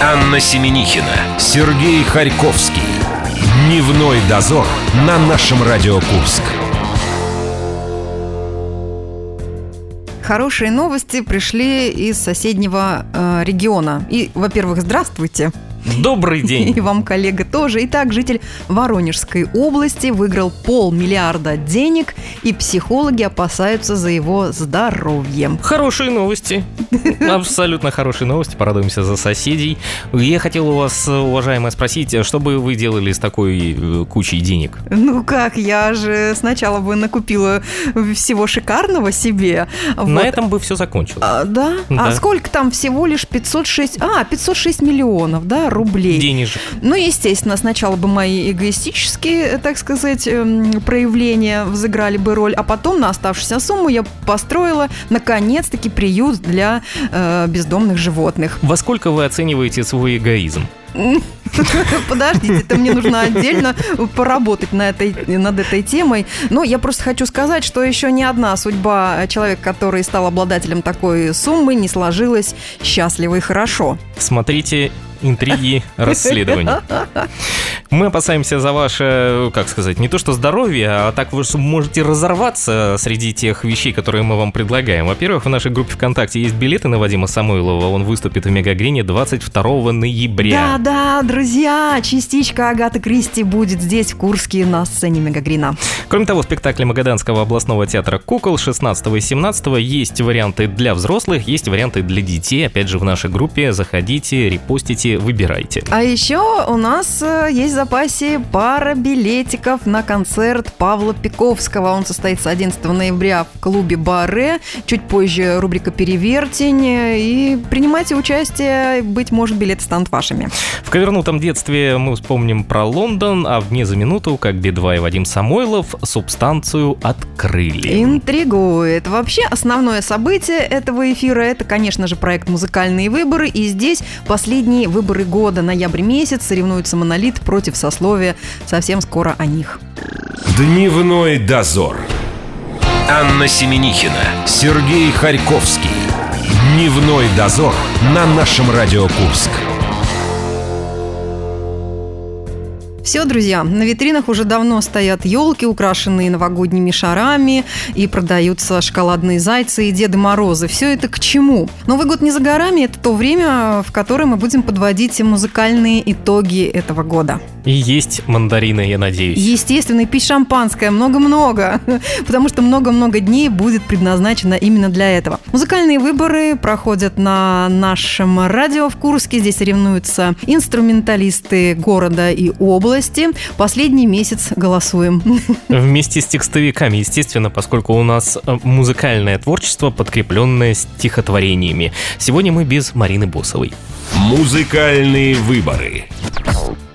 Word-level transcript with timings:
Анна 0.00 0.38
Семенихина, 0.38 1.40
Сергей 1.40 2.04
Харьковский. 2.04 2.82
Дневной 3.66 4.18
дозор 4.28 4.64
на 5.04 5.18
нашем 5.18 5.60
Радио 5.64 5.96
Курск. 5.96 6.42
Хорошие 10.22 10.70
новости 10.70 11.20
пришли 11.20 11.90
из 11.90 12.16
соседнего 12.16 13.06
э, 13.12 13.42
региона. 13.44 14.06
И, 14.08 14.30
во-первых, 14.34 14.82
здравствуйте. 14.82 15.50
Добрый 16.00 16.42
день. 16.42 16.72
И 16.76 16.80
вам, 16.80 17.02
коллега, 17.02 17.44
тоже. 17.44 17.84
Итак, 17.84 18.12
житель 18.12 18.40
Воронежской 18.68 19.46
области 19.54 20.08
выиграл 20.08 20.50
полмиллиарда 20.50 21.56
денег, 21.56 22.14
и 22.42 22.52
психологи 22.52 23.22
опасаются 23.22 23.96
за 23.96 24.10
его 24.10 24.52
здоровье. 24.52 25.58
Хорошие 25.62 26.10
новости. 26.10 26.64
Абсолютно 27.28 27.90
хорошие 27.90 28.26
новости. 28.26 28.56
Порадуемся 28.56 29.02
за 29.02 29.16
соседей. 29.16 29.78
Я 30.12 30.38
хотел 30.38 30.68
у 30.68 30.76
вас, 30.76 31.08
уважаемая, 31.08 31.70
спросить, 31.70 32.14
что 32.24 32.40
бы 32.40 32.58
вы 32.58 32.74
делали 32.74 33.12
с 33.12 33.18
такой 33.18 33.76
э, 33.78 34.04
кучей 34.06 34.40
денег? 34.40 34.78
Ну 34.90 35.22
как, 35.24 35.56
я 35.56 35.94
же 35.94 36.34
сначала 36.36 36.80
бы 36.80 36.96
накупила 36.96 37.62
всего 38.14 38.46
шикарного 38.46 39.12
себе. 39.12 39.68
На 39.96 40.04
Вот. 40.04 40.24
этом 40.24 40.48
бы 40.48 40.58
все 40.58 40.76
закончилось. 40.76 41.22
А, 41.22 41.44
да? 41.44 41.74
Да. 41.88 42.06
А 42.06 42.12
сколько 42.12 42.50
там 42.50 42.70
всего 42.70 43.06
лишь 43.06 43.26
506... 43.26 43.98
А, 44.00 44.24
506 44.24 44.82
миллионов, 44.82 45.46
да, 45.46 45.67
рублей. 45.70 46.18
Денежек. 46.18 46.60
Ну, 46.82 46.94
естественно, 46.94 47.56
сначала 47.56 47.96
бы 47.96 48.08
мои 48.08 48.50
эгоистические, 48.50 49.58
так 49.58 49.78
сказать, 49.78 50.26
эм, 50.26 50.80
проявления 50.80 51.64
взыграли 51.64 52.16
бы 52.16 52.34
роль, 52.34 52.54
а 52.54 52.62
потом 52.62 53.00
на 53.00 53.10
оставшуюся 53.10 53.60
сумму 53.60 53.88
я 53.88 54.04
построила, 54.26 54.88
наконец-таки, 55.10 55.88
приют 55.88 56.38
для 56.40 56.82
э, 57.10 57.46
бездомных 57.48 57.98
животных. 57.98 58.58
Во 58.62 58.76
сколько 58.76 59.10
вы 59.10 59.24
оцениваете 59.24 59.84
свой 59.84 60.18
эгоизм? 60.18 60.62
Подождите, 62.08 62.60
это 62.60 62.76
мне 62.76 62.92
нужно 62.92 63.22
отдельно 63.22 63.74
поработать 64.14 64.72
на 64.72 64.88
этой, 64.90 65.14
над 65.26 65.58
этой 65.58 65.82
темой. 65.82 66.26
Но 66.50 66.62
я 66.62 66.78
просто 66.78 67.02
хочу 67.04 67.26
сказать, 67.26 67.64
что 67.64 67.82
еще 67.82 68.10
ни 68.12 68.22
одна 68.22 68.56
судьба 68.56 69.26
человека, 69.28 69.62
который 69.62 70.02
стал 70.04 70.26
обладателем 70.26 70.82
такой 70.82 71.34
суммы, 71.34 71.74
не 71.74 71.88
сложилась 71.88 72.54
счастливо 72.82 73.36
и 73.36 73.40
хорошо. 73.40 73.98
Смотрите 74.18 74.92
интриги 75.22 75.82
расследований. 75.96 76.70
Мы 77.90 78.06
опасаемся 78.06 78.60
за 78.60 78.72
ваше, 78.72 79.50
как 79.54 79.66
сказать, 79.68 79.98
не 79.98 80.08
то 80.08 80.18
что 80.18 80.34
здоровье, 80.34 80.88
а 80.90 81.12
так 81.12 81.32
вы 81.32 81.42
можете 81.54 82.02
разорваться 82.02 82.96
среди 82.98 83.32
тех 83.32 83.64
вещей, 83.64 83.94
которые 83.94 84.22
мы 84.22 84.36
вам 84.36 84.52
предлагаем. 84.52 85.06
Во-первых, 85.06 85.46
в 85.46 85.48
нашей 85.48 85.70
группе 85.72 85.94
ВКонтакте 85.94 86.38
есть 86.38 86.54
билеты 86.54 86.88
на 86.88 86.98
Вадима 86.98 87.26
Самойлова. 87.26 87.86
Он 87.86 88.04
выступит 88.04 88.44
в 88.44 88.50
Мегагрине 88.50 89.04
22 89.04 89.92
ноября. 89.92 90.76
Да, 90.76 90.78
да, 90.78 91.22
друзья, 91.22 91.98
частичка 92.02 92.68
Агаты 92.68 93.00
Кристи 93.00 93.42
будет 93.42 93.80
здесь, 93.80 94.12
в 94.12 94.18
Курске, 94.18 94.66
на 94.66 94.84
сцене 94.84 95.20
Мегагрина. 95.20 95.74
Кроме 96.08 96.26
того, 96.26 96.42
в 96.42 96.44
спектакле 96.44 96.84
Магаданского 96.84 97.42
областного 97.42 97.86
театра 97.86 98.18
«Кукол» 98.18 98.58
16 98.58 99.06
и 99.06 99.20
17 99.20 99.66
есть 99.78 100.20
варианты 100.20 100.66
для 100.66 100.94
взрослых, 100.94 101.48
есть 101.48 101.68
варианты 101.68 102.02
для 102.02 102.20
детей. 102.20 102.66
Опять 102.66 102.88
же, 102.88 102.98
в 102.98 103.04
нашей 103.04 103.30
группе 103.30 103.72
заходите, 103.72 104.50
репостите, 104.50 105.16
выбирайте. 105.16 105.84
А 105.88 106.02
еще 106.02 106.66
у 106.68 106.76
нас 106.76 107.22
э, 107.22 107.48
есть 107.50 107.77
запасе 107.78 108.40
пара 108.50 108.96
билетиков 108.96 109.86
на 109.86 110.02
концерт 110.02 110.72
Павла 110.78 111.14
Пиковского. 111.14 111.90
Он 111.92 112.04
состоится 112.04 112.50
11 112.50 112.82
ноября 112.86 113.44
в 113.44 113.60
клубе 113.60 113.96
Баре. 113.96 114.58
Чуть 114.84 115.02
позже 115.02 115.60
рубрика 115.60 115.92
«Перевертень». 115.92 116.84
И 116.84 117.56
принимайте 117.70 118.16
участие, 118.16 119.02
быть 119.02 119.30
может, 119.30 119.56
билеты 119.56 119.82
станут 119.84 120.10
вашими. 120.10 120.48
В 120.82 120.90
ковернутом 120.90 121.38
детстве 121.38 121.98
мы 121.98 122.16
вспомним 122.16 122.64
про 122.64 122.84
Лондон, 122.84 123.46
а 123.46 123.60
в 123.60 123.68
«Дне 123.68 123.86
за 123.86 123.94
минуту», 123.94 124.36
как 124.38 124.56
Би-2 124.56 124.96
и 124.96 124.98
Вадим 124.98 125.24
Самойлов, 125.24 125.94
субстанцию 126.02 126.98
открыли. 127.04 128.02
Интригует. 128.02 129.06
Вообще, 129.06 129.42
основное 129.48 130.02
событие 130.02 130.58
этого 130.58 131.12
эфира– 131.12 131.40
это, 131.42 131.62
конечно 131.62 132.08
же, 132.08 132.16
проект 132.16 132.48
«Музыкальные 132.48 133.08
выборы». 133.08 133.48
И 133.48 133.68
здесь 133.68 134.02
последние 134.26 134.88
выборы 134.88 135.22
года, 135.22 135.62
ноябрь 135.62 136.02
месяц, 136.02 136.44
соревнуются 136.44 136.96
«Монолит» 136.96 137.40
против 137.40 137.67
сословия. 137.76 138.36
Совсем 138.66 139.00
скоро 139.00 139.34
о 139.38 139.46
них. 139.46 139.80
Дневной 140.56 141.38
дозор. 141.38 141.96
Анна 143.08 143.48
Семенихина, 143.48 144.46
Сергей 144.46 145.10
Харьковский. 145.12 145.90
Дневной 146.74 147.26
дозор 147.36 147.74
на 148.14 148.26
нашем 148.26 148.70
Радио 148.70 149.08
Курск. 149.08 149.50
Все, 153.08 153.24
друзья, 153.24 153.64
на 153.64 153.84
витринах 153.84 154.28
уже 154.28 154.44
давно 154.44 154.82
стоят 154.82 155.24
елки, 155.24 155.64
украшенные 155.64 156.30
новогодними 156.30 156.90
шарами, 156.90 157.64
и 157.94 158.06
продаются 158.06 158.82
шоколадные 158.82 159.40
зайцы 159.40 159.88
и 159.88 159.92
Деды 159.92 160.18
Морозы. 160.18 160.68
Все 160.68 160.92
это 160.92 161.08
к 161.08 161.18
чему? 161.18 161.70
Новый 161.86 162.04
год 162.04 162.20
не 162.20 162.30
за 162.30 162.40
горами, 162.40 162.82
это 162.82 162.98
то 162.98 163.14
время, 163.14 163.82
в 163.82 163.92
которое 163.92 164.26
мы 164.26 164.36
будем 164.36 164.62
подводить 164.62 165.22
музыкальные 165.22 166.02
итоги 166.12 166.66
этого 166.66 167.02
года. 167.02 167.40
И 167.64 167.72
есть 167.72 168.26
мандарины, 168.26 168.82
я 168.82 168.98
надеюсь. 168.98 169.38
Естественно, 169.38 170.00
и 170.00 170.06
пить 170.06 170.24
шампанское 170.24 170.90
много-много, 170.90 171.80
потому 172.26 172.48
что 172.48 172.62
много-много 172.62 173.20
дней 173.20 173.48
будет 173.48 173.82
предназначено 173.84 174.54
именно 174.54 174.88
для 174.88 175.16
этого. 175.16 175.40
Музыкальные 175.52 175.98
выборы 175.98 176.56
проходят 176.56 177.18
на 177.18 177.68
нашем 177.70 178.46
радио 178.46 178.88
в 178.88 178.96
Курске. 178.96 179.38
Здесь 179.38 179.56
соревнуются 179.56 180.34
инструменталисты 180.46 181.74
города 181.74 182.30
и 182.30 182.52
области. 182.58 182.97
Последний 183.56 184.06
месяц 184.06 184.52
голосуем. 184.56 185.22
Вместе 185.68 186.20
с 186.20 186.26
текстовиками, 186.26 186.98
естественно, 186.98 187.50
поскольку 187.50 187.94
у 187.94 188.02
нас 188.02 188.36
э, 188.36 188.58
музыкальное 188.62 189.38
творчество, 189.38 189.90
подкрепленное 189.90 190.74
стихотворениями. 190.74 191.92
Сегодня 192.18 192.52
мы 192.52 192.64
без 192.64 192.94
Марины 192.94 193.26
Босовой. 193.26 193.72
Музыкальные 194.16 195.34
выборы. 195.36 196.06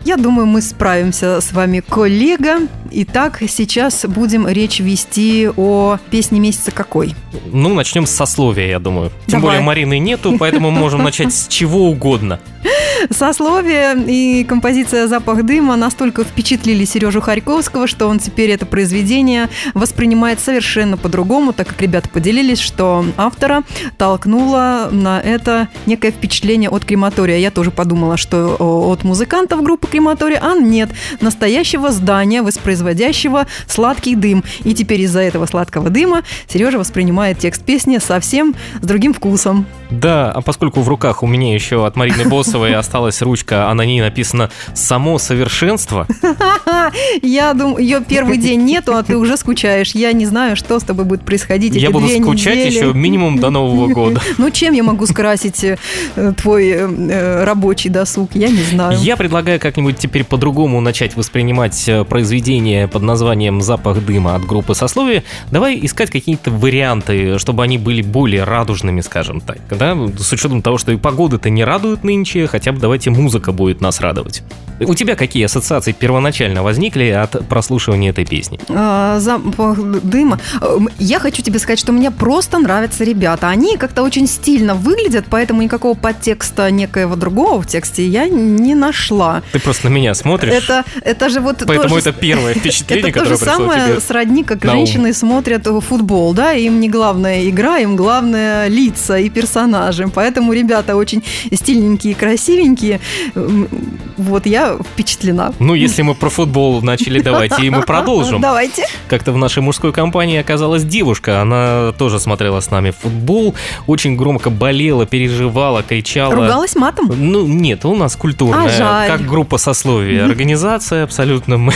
Я 0.05 0.17
думаю, 0.17 0.45
мы 0.45 0.61
справимся 0.61 1.39
с 1.39 1.53
вами, 1.53 1.79
коллега. 1.79 2.59
Итак, 2.95 3.41
сейчас 3.47 4.05
будем 4.05 4.47
речь 4.47 4.79
вести 4.79 5.49
о 5.57 5.97
песне 6.11 6.39
месяца 6.39 6.69
какой? 6.69 7.15
Ну, 7.51 7.73
начнем 7.73 8.05
с 8.05 8.11
сословия, 8.11 8.67
я 8.67 8.79
думаю. 8.79 9.09
Тем 9.25 9.41
Давай. 9.41 9.55
более 9.55 9.61
Марины 9.61 9.97
нету, 9.97 10.35
поэтому 10.39 10.69
мы 10.69 10.79
можем 10.79 11.03
начать 11.03 11.33
с 11.33 11.47
чего 11.47 11.89
угодно. 11.89 12.39
Сословие 13.09 13.95
и 14.07 14.43
композиция 14.43 15.07
«Запах 15.07 15.43
дыма» 15.43 15.75
настолько 15.75 16.23
впечатлили 16.23 16.85
Сережу 16.85 17.21
Харьковского, 17.21 17.87
что 17.87 18.07
он 18.07 18.19
теперь 18.19 18.51
это 18.51 18.65
произведение 18.65 19.49
воспринимает 19.73 20.39
совершенно 20.39 20.97
по-другому, 20.97 21.53
так 21.53 21.67
как 21.67 21.81
ребята 21.81 22.09
поделились, 22.09 22.59
что 22.59 23.05
автора 23.17 23.63
толкнуло 23.97 24.89
на 24.91 25.19
это 25.19 25.67
некое 25.85 26.11
впечатление 26.11 26.69
от 26.69 26.85
крематория. 26.85 27.37
Я 27.37 27.51
тоже 27.51 27.71
подумала, 27.71 28.17
что 28.17 28.55
о, 28.59 28.91
от 28.91 29.03
музыкантов 29.03 29.63
группы 29.63 29.87
крематория, 29.87 30.39
а 30.41 30.55
нет, 30.55 30.89
настоящего 31.21 31.91
здания, 31.91 32.41
воспроизводящего 32.83 33.47
сладкий 33.67 34.15
дым. 34.15 34.43
И 34.63 34.73
теперь 34.73 35.01
из-за 35.01 35.21
этого 35.21 35.45
сладкого 35.45 35.89
дыма 35.89 36.23
Сережа 36.47 36.77
воспринимает 36.77 37.39
текст 37.39 37.63
песни 37.63 37.97
совсем 37.97 38.55
с 38.81 38.85
другим 38.85 39.13
вкусом. 39.13 39.65
Да, 39.89 40.31
а 40.31 40.41
поскольку 40.41 40.81
в 40.81 40.89
руках 40.89 41.23
у 41.23 41.27
меня 41.27 41.53
еще 41.53 41.85
от 41.85 41.95
Марины 41.95 42.27
Босовой 42.27 42.75
осталась 42.75 43.21
ручка, 43.21 43.69
а 43.69 43.73
на 43.73 43.85
ней 43.85 44.01
написано 44.01 44.49
«Само 44.73 45.17
совершенство», 45.19 46.07
Я 47.21 47.53
думаю, 47.53 47.77
ее 47.77 48.01
первый 48.07 48.37
день 48.37 48.61
нету, 48.63 48.95
а 48.95 49.03
ты 49.03 49.17
уже 49.17 49.37
скучаешь. 49.37 49.91
Я 49.91 50.11
не 50.13 50.25
знаю, 50.25 50.55
что 50.55 50.79
с 50.79 50.83
тобой 50.83 51.05
будет 51.05 51.23
происходить 51.23 51.75
я 51.75 51.89
буду 51.89 52.07
скучать 52.07 52.65
еще 52.65 52.93
минимум 52.93 53.39
до 53.39 53.49
Нового 53.49 53.87
года. 53.93 54.21
Ну, 54.37 54.49
чем 54.51 54.73
я 54.73 54.83
могу 54.83 55.05
скрасить 55.05 55.63
э, 55.63 55.77
твой 56.37 56.69
э, 56.69 56.87
э, 56.87 57.43
рабочий 57.43 57.89
досуг? 57.89 58.31
Я 58.33 58.49
не 58.49 58.61
знаю. 58.63 58.97
Я 58.99 59.17
предлагаю 59.17 59.59
как-нибудь 59.59 59.97
теперь 59.97 60.23
по-другому 60.23 60.81
начать 60.81 61.15
воспринимать 61.15 61.87
э, 61.87 62.03
произведение 62.73 62.87
под 62.87 63.01
названием 63.03 63.61
«Запах 63.61 64.03
дыма» 64.05 64.35
от 64.35 64.45
группы 64.45 64.73
«Сословие». 64.75 65.23
Давай 65.51 65.79
искать 65.83 66.09
какие-то 66.09 66.51
варианты, 66.51 67.37
чтобы 67.39 67.63
они 67.63 67.77
были 67.77 68.01
более 68.01 68.43
радужными, 68.43 69.01
скажем 69.01 69.41
так. 69.41 69.57
Да? 69.69 69.95
С 70.17 70.31
учетом 70.33 70.61
того, 70.61 70.77
что 70.77 70.91
и 70.91 70.97
погода-то 70.97 71.49
не 71.49 71.63
радует 71.63 72.03
нынче, 72.03 72.47
хотя 72.47 72.71
бы 72.71 72.79
давайте 72.79 73.09
музыка 73.11 73.51
будет 73.51 73.81
нас 73.81 73.99
радовать. 74.01 74.43
У 74.79 74.95
тебя 74.95 75.15
какие 75.15 75.45
ассоциации 75.45 75.91
первоначально 75.91 76.63
возникли 76.63 77.05
от 77.09 77.47
прослушивания 77.47 78.09
этой 78.09 78.25
песни? 78.25 78.59
А, 78.69 79.19
запах 79.19 79.77
дыма. 80.01 80.39
Эм, 80.61 80.89
Я 80.97 81.19
хочу 81.19 81.41
тебе 81.43 81.59
сказать, 81.59 81.79
что 81.79 81.91
мне 81.91 82.09
просто 82.11 82.57
нравятся 82.57 83.03
ребята. 83.03 83.49
Они 83.49 83.77
как-то 83.77 84.01
очень 84.03 84.27
стильно 84.27 84.73
выглядят, 84.73 85.25
поэтому 85.29 85.61
никакого 85.61 85.93
подтекста 85.93 86.71
некоего 86.71 87.15
другого 87.15 87.61
в 87.61 87.67
тексте 87.67 88.07
я 88.07 88.27
не 88.27 88.73
нашла. 88.75 89.43
Ты 89.51 89.59
просто 89.59 89.89
на 89.89 89.93
меня 89.93 90.13
смотришь, 90.15 90.53
Это, 90.53 90.83
это 91.01 91.29
же 91.29 91.39
вот 91.39 91.63
поэтому 91.67 91.89
то 91.95 92.01
же- 92.01 92.09
это 92.09 92.13
первое 92.13 92.53
впечатление, 92.71 93.09
Это 93.09 93.13
то 93.13 93.19
которое 93.19 93.37
же 93.37 93.45
пришло 93.45 93.57
самое 93.57 93.99
сродни, 94.01 94.43
как 94.43 94.63
женщины 94.63 95.13
смотрят 95.13 95.67
футбол, 95.81 96.33
да, 96.33 96.53
им 96.53 96.79
не 96.79 96.89
главная 96.89 97.47
игра, 97.49 97.77
им 97.79 97.95
главное 97.95 98.67
лица 98.67 99.17
и 99.17 99.29
персонажи. 99.29 99.53
персонажи. 99.63 100.07
Поэтому 100.13 100.53
ребята 100.53 100.95
очень 100.95 101.23
стильненькие, 101.53 102.15
красивенькие. 102.15 102.99
Вот 104.17 104.45
я 104.45 104.77
впечатлена. 104.77 105.53
Ну, 105.59 105.73
если 105.73 106.01
мы 106.01 106.15
про 106.15 106.29
футбол 106.29 106.81
начали, 106.81 107.21
давайте 107.21 107.65
и 107.65 107.69
мы 107.69 107.81
продолжим. 107.81 108.41
Давайте. 108.53 108.85
Как-то 109.07 109.31
в 109.31 109.37
нашей 109.37 109.61
мужской 109.63 109.91
компании 109.93 110.37
оказалась 110.37 110.83
девушка. 110.83 111.41
Она 111.41 111.93
тоже 111.97 112.19
смотрела 112.19 112.59
с 112.59 112.69
нами 112.71 112.91
футбол, 112.91 113.55
очень 113.87 114.15
громко 114.15 114.49
болела, 114.49 115.05
переживала, 115.05 115.81
кричала. 115.81 116.35
Ругалась 116.35 116.75
матом? 116.75 117.11
Ну, 117.15 117.47
нет, 117.47 117.85
у 117.85 117.95
нас 117.95 118.15
культурная, 118.15 118.65
А, 118.65 118.69
жаль. 118.69 119.07
как 119.07 119.25
группа 119.27 119.57
сословия. 119.57 120.25
Организация 120.25 121.03
абсолютно 121.03 121.57
мы 121.57 121.73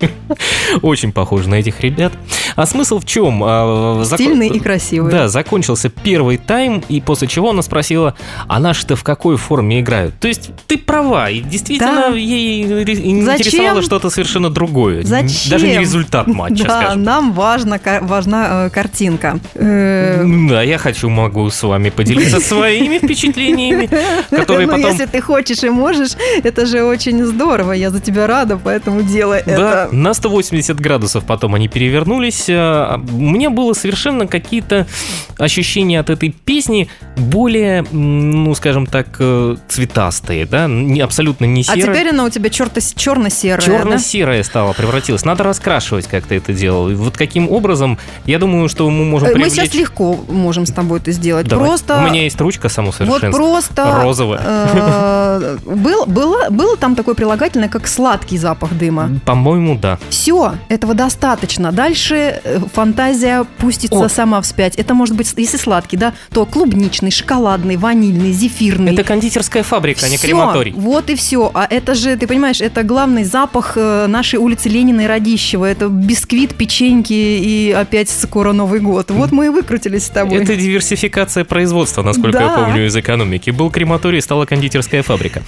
очень 0.82 1.12
похожи 1.12 1.48
на 1.48 1.56
этих 1.56 1.80
ребят. 1.80 2.12
А 2.56 2.66
смысл 2.66 2.98
в 3.00 3.04
чем? 3.04 3.42
А, 3.44 4.02
зак- 4.02 4.14
Стильный 4.14 4.48
и 4.48 4.58
красивый. 4.58 5.10
Да, 5.10 5.28
закончился 5.28 5.88
первый 5.88 6.36
тайм, 6.38 6.82
и 6.88 7.00
после 7.00 7.28
чего 7.28 7.50
она 7.50 7.62
спросила, 7.62 8.14
а 8.48 8.58
наши-то 8.60 8.96
в 8.96 9.02
какой 9.02 9.36
форме 9.36 9.80
играют? 9.80 10.14
То 10.18 10.28
есть 10.28 10.50
ты 10.66 10.78
права, 10.78 11.28
и 11.30 11.40
действительно 11.40 12.10
Да. 12.10 12.16
ей 12.16 12.62
интересовало 12.64 13.82
что-то 13.82 14.10
совершенно 14.10 14.50
другое. 14.50 15.02
Зачем? 15.02 15.50
Даже 15.50 15.66
не 15.68 15.78
результат 15.78 16.26
матча, 16.28 16.64
да, 16.64 16.80
скажем. 16.82 17.02
нам 17.02 17.32
важно, 17.32 17.78
ка- 17.78 18.00
важна 18.02 18.66
э, 18.66 18.70
картинка. 18.70 19.38
Э, 19.54 20.24
Да, 20.48 20.62
я 20.62 20.78
хочу, 20.78 21.08
могу 21.08 21.48
с 21.50 21.62
вами 21.62 21.90
поделиться 21.90 22.40
своими 22.46 22.98
впечатлениями, 22.98 23.88
которые 24.30 24.66
ну, 24.66 24.72
потом... 24.74 24.90
если 24.90 25.06
ты 25.06 25.20
хочешь 25.20 25.62
и 25.64 25.68
можешь, 25.70 26.12
это 26.42 26.66
же 26.66 26.84
очень 26.84 27.24
здорово. 27.24 27.72
Я 27.72 27.90
за 27.90 28.00
тебя 28.00 28.26
рада, 28.26 28.56
поэтому 28.56 29.02
делай 29.02 29.42
Да, 29.46 29.75
на 29.92 30.14
180 30.14 30.78
градусов 30.80 31.24
потом 31.24 31.54
они 31.54 31.68
перевернулись. 31.68 32.46
А, 32.48 33.00
У 33.12 33.20
меня 33.20 33.50
было 33.50 33.72
совершенно 33.72 34.26
какие-то 34.26 34.86
ощущения 35.38 36.00
от 36.00 36.10
этой 36.10 36.30
песни 36.30 36.88
более, 37.16 37.84
ну, 37.92 38.54
скажем 38.54 38.86
так, 38.86 39.08
э, 39.18 39.56
цветастые, 39.68 40.46
да, 40.46 40.66
не, 40.66 41.00
абсолютно 41.00 41.44
не 41.44 41.60
А 41.62 41.64
серые. 41.64 41.82
теперь 41.82 42.08
она 42.10 42.24
у 42.24 42.30
тебя 42.30 42.50
черно-серая. 42.50 43.58
да? 43.58 43.64
Черно-серая 43.78 44.42
стала, 44.42 44.72
превратилась. 44.72 45.24
Надо 45.24 45.44
раскрашивать, 45.44 46.06
как 46.06 46.24
ты 46.26 46.36
это 46.36 46.52
делал. 46.52 46.90
Вот 46.94 47.16
каким 47.16 47.50
образом, 47.50 47.98
я 48.26 48.38
думаю, 48.38 48.68
что 48.68 48.88
мы 48.90 49.04
можем 49.04 49.28
Э, 49.28 49.32
Мы 49.32 49.34
привлечь... 49.34 49.54
сейчас 49.54 49.74
легко 49.74 50.18
можем 50.28 50.66
с 50.66 50.70
тобой 50.72 50.98
это 51.00 51.10
сделать. 51.12 51.48
Давай. 51.48 51.68
Просто... 51.68 51.98
У 51.98 52.02
меня 52.02 52.22
есть 52.22 52.40
ручка 52.40 52.64
Вот 52.64 52.72
самосовершенства. 52.72 53.30
просто... 53.32 54.00
Розовая. 54.02 54.40
э, 54.44 55.56
был, 55.64 56.06
было, 56.06 56.48
было 56.50 56.76
там 56.76 56.94
такое 56.94 57.14
прилагательное, 57.14 57.68
как 57.68 57.86
сладкий 57.88 58.38
запах 58.38 58.72
дыма. 58.74 59.10
По-моему, 59.24 59.65
да. 59.74 59.98
Все, 60.10 60.54
этого 60.68 60.94
достаточно. 60.94 61.72
Дальше 61.72 62.40
э, 62.44 62.60
фантазия 62.72 63.44
пустится 63.58 64.04
О. 64.04 64.08
сама 64.08 64.40
вспять. 64.40 64.76
Это 64.76 64.94
может 64.94 65.16
быть, 65.16 65.32
если 65.36 65.56
сладкий, 65.56 65.96
да, 65.96 66.12
то 66.30 66.46
клубничный, 66.46 67.10
шоколадный, 67.10 67.76
ванильный, 67.76 68.32
зефирный. 68.32 68.92
Это 68.92 69.04
кондитерская 69.04 69.62
фабрика, 69.62 70.06
а 70.06 70.08
не 70.08 70.18
крематорий. 70.18 70.72
Вот 70.76 71.10
и 71.10 71.14
все. 71.14 71.50
А 71.54 71.66
это 71.68 71.94
же, 71.94 72.16
ты 72.16 72.26
понимаешь, 72.26 72.60
это 72.60 72.82
главный 72.82 73.24
запах 73.24 73.72
э, 73.76 74.06
нашей 74.06 74.38
улицы 74.38 74.68
Ленина 74.68 75.02
и 75.02 75.06
Радищева. 75.06 75.64
Это 75.64 75.88
бисквит, 75.88 76.54
печеньки 76.54 77.12
и 77.12 77.72
опять 77.72 78.08
скоро 78.08 78.52
Новый 78.52 78.80
год. 78.80 79.10
Вот 79.10 79.32
мы 79.32 79.46
и 79.46 79.48
выкрутились 79.48 80.04
с 80.06 80.10
тобой. 80.10 80.42
Это 80.42 80.56
диверсификация 80.56 81.44
производства, 81.44 82.02
насколько 82.02 82.38
я 82.38 82.48
Да. 82.48 82.64
помню, 82.64 82.86
из 82.86 82.96
экономики. 82.96 83.50
Был 83.50 83.70
крематорий, 83.70 84.20
стала 84.20 84.44
кондитерская 84.46 85.02
фабрика. 85.02 85.42